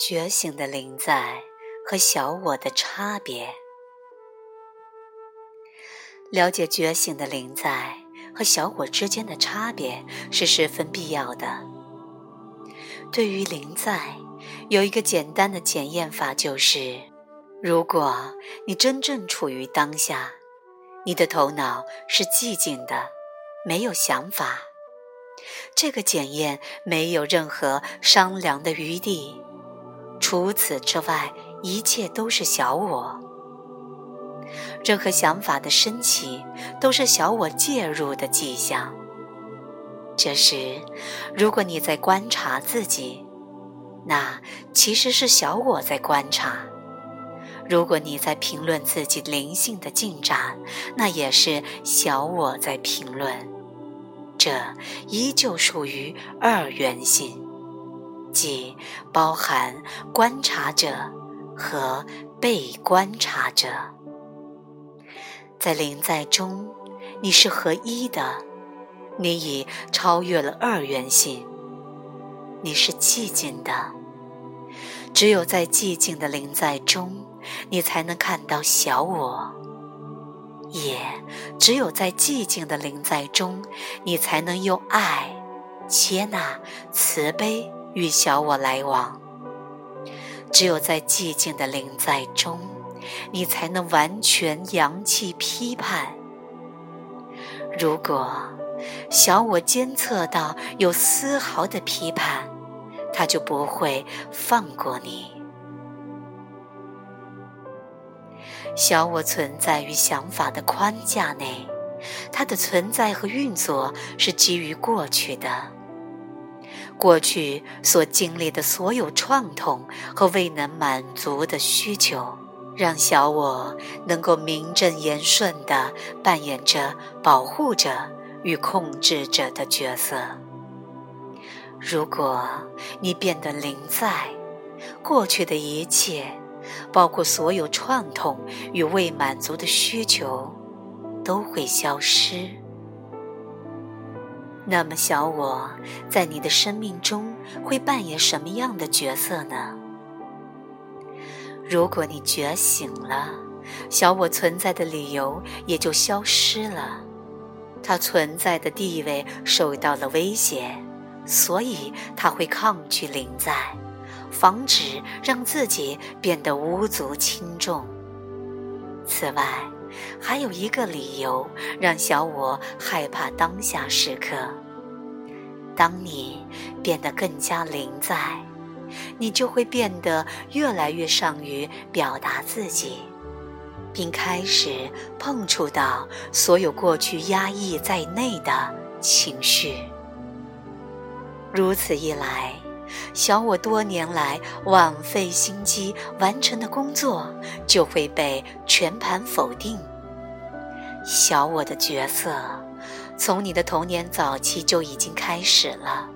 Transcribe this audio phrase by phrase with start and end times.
[0.00, 1.44] 觉醒的灵在
[1.86, 3.54] 和小我的差别。
[6.30, 7.98] 了解觉醒的灵在
[8.34, 11.66] 和小我之间的差别是十分必要的。
[13.12, 14.16] 对于灵在，
[14.70, 16.98] 有一个简单的检验法，就是
[17.62, 18.34] 如果
[18.66, 20.32] 你真正处于当下，
[21.04, 23.10] 你的头脑是寂静的，
[23.66, 24.62] 没有想法，
[25.74, 29.38] 这个检验没有任何商量的余地。
[30.20, 33.18] 除此之外，一切都是小我。
[34.84, 36.44] 任何想法的升起，
[36.80, 38.94] 都是小我介入的迹象。
[40.16, 40.80] 这时，
[41.34, 43.24] 如果你在观察自己，
[44.06, 44.40] 那
[44.72, 46.68] 其实是小我在观察；
[47.68, 50.58] 如果你在评论自己灵性的进展，
[50.96, 53.48] 那也是小我在评论。
[54.36, 54.52] 这
[55.08, 57.49] 依旧属于二元性。
[58.32, 58.76] 即
[59.12, 59.82] 包含
[60.12, 60.94] 观察者
[61.56, 62.04] 和
[62.40, 63.68] 被观察者，
[65.58, 66.68] 在灵在中，
[67.20, 68.38] 你是合一的，
[69.18, 71.46] 你已超越了二元性，
[72.62, 73.72] 你是寂静的。
[75.12, 77.26] 只有在寂静的灵在中，
[77.68, 79.52] 你才能看到小我；
[80.70, 80.98] 也
[81.58, 83.62] 只有在寂静的灵在中，
[84.04, 85.34] 你才能用爱、
[85.88, 86.60] 接纳、
[86.92, 87.70] 慈悲。
[87.94, 89.20] 与小我来往，
[90.52, 92.60] 只有在寂静的灵在中，
[93.32, 96.14] 你才能完全扬弃批判。
[97.78, 98.30] 如果
[99.10, 102.48] 小我监测到有丝毫的批判，
[103.12, 105.32] 他就不会放过你。
[108.76, 111.66] 小我存在于想法的框架内，
[112.32, 115.50] 它的存在和运作是基于过去的。
[116.98, 122.36] 过去所经历的所有创痛和未能满足的需求，
[122.76, 123.76] 让小我
[124.06, 125.92] 能够名正言顺地
[126.22, 127.90] 扮演着保护者
[128.42, 130.16] 与控制者的角色。
[131.78, 132.46] 如果
[133.00, 134.28] 你变得灵在，
[135.02, 136.26] 过去的一切，
[136.92, 138.38] 包括所有创痛
[138.72, 140.54] 与未满足的需求，
[141.24, 142.50] 都会消失。
[144.70, 145.68] 那么，小我
[146.08, 149.74] 在你的生命中会扮演什么样的角色呢？
[151.68, 153.30] 如果你觉醒了，
[153.88, 157.00] 小我存在的理由也就消失了，
[157.82, 160.72] 它存在的地位受到了威胁，
[161.26, 163.52] 所以它会抗拒临在，
[164.30, 167.84] 防止让自己变得无足轻重。
[169.04, 169.44] 此外，
[170.20, 171.48] 还有一个理由
[171.80, 174.36] 让小我害怕当下时刻。
[175.76, 176.46] 当你
[176.82, 178.16] 变得更加灵在，
[179.18, 182.98] 你就会变得越来越善于表达自己，
[183.92, 188.52] 并开始碰触到所有过去压抑在内的
[189.00, 189.74] 情绪。
[191.52, 192.54] 如此一来，
[193.14, 197.26] 小我多年来枉费心机完成的工作
[197.66, 199.78] 就会被全盘否定。
[201.04, 202.34] 小我的角色。
[203.16, 206.08] 从你的童年早期就已经开始了，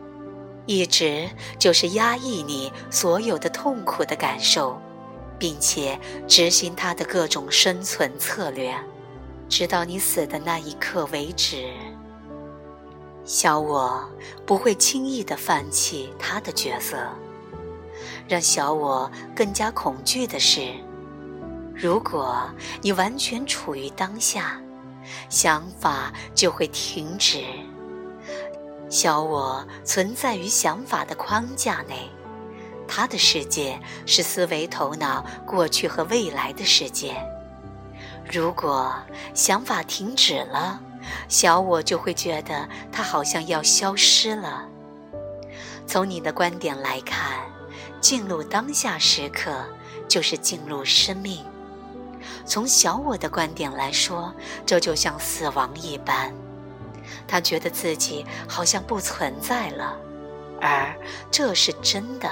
[0.65, 4.81] 一直就是压抑你所有的痛苦的感受，
[5.39, 8.75] 并且执行它的各种生存策略，
[9.51, 11.67] 直到你死的那一刻为止。
[13.25, 14.09] 小我
[14.47, 16.97] 不会轻易的放弃他的角色。
[18.29, 20.73] 让小我更加恐惧的是，
[21.75, 22.49] 如果
[22.83, 24.61] 你完全处于当下。
[25.29, 27.45] 想法就会停止。
[28.89, 32.09] 小我存在于想法的框架内，
[32.89, 37.15] 他的世界是思维头脑过去和未来的世界。
[38.33, 38.95] 如果
[39.35, 40.81] 想法停止了，
[41.29, 44.69] 小我就会觉得它好像要消失了。
[45.87, 47.41] 从你的观点来看，
[48.01, 49.53] 进入当下时刻
[50.09, 51.45] 就是进入生命。
[52.47, 54.33] 从小我的观点来说，
[54.65, 56.33] 这就像死亡一般。
[57.29, 59.97] 他觉得自己好像不存在了，
[60.61, 60.95] 而
[61.31, 62.31] 这是真的。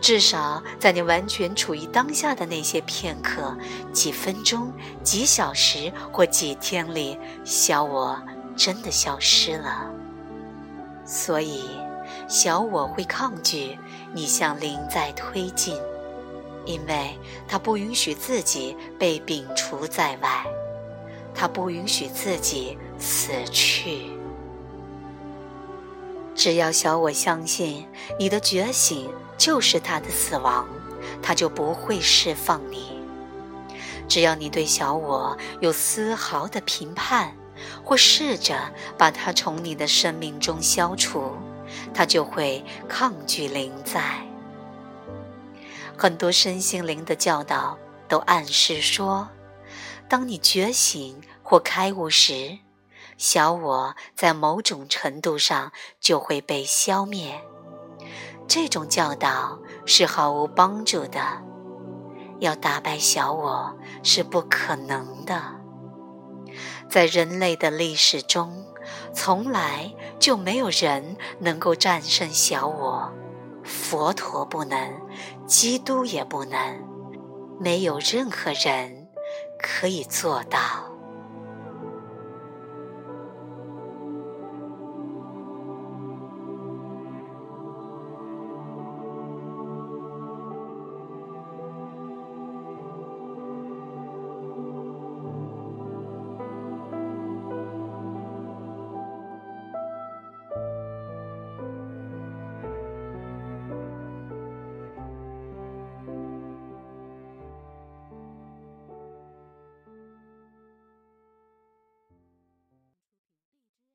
[0.00, 3.56] 至少在你完全处于当下的那些片刻、
[3.92, 4.72] 几分钟、
[5.02, 8.20] 几小时或几天里，小我
[8.56, 9.90] 真的消失了。
[11.04, 11.64] 所以，
[12.28, 13.78] 小我会抗拒
[14.12, 15.76] 你向灵在推进。
[16.64, 17.18] 因为
[17.48, 20.46] 他不允许自己被摒除在外，
[21.34, 24.12] 他不允许自己死去。
[26.36, 27.84] 只要小我相信
[28.16, 29.10] 你的觉醒
[29.42, 30.68] 就是他的死亡，
[31.20, 33.02] 他就不会释放你。
[34.08, 37.34] 只要你对小我有丝毫的评判，
[37.82, 41.32] 或试着把它从你的生命中消除，
[41.92, 44.24] 它就会抗拒灵在。
[45.98, 49.28] 很多身心灵的教导都暗示说，
[50.08, 52.58] 当你觉醒或开悟时，
[53.18, 57.42] 小我在某种程度上就会被消灭。
[58.46, 61.20] 这种教导是毫无帮助的。
[62.40, 65.40] 要打败小我是不可能的。
[66.88, 68.66] 在人类的历史中，
[69.14, 73.10] 从来就没有人能够战胜小我，
[73.64, 75.00] 佛陀不能，
[75.46, 76.82] 基督也不能，
[77.58, 79.08] 没有任何人
[79.58, 80.91] 可以做到。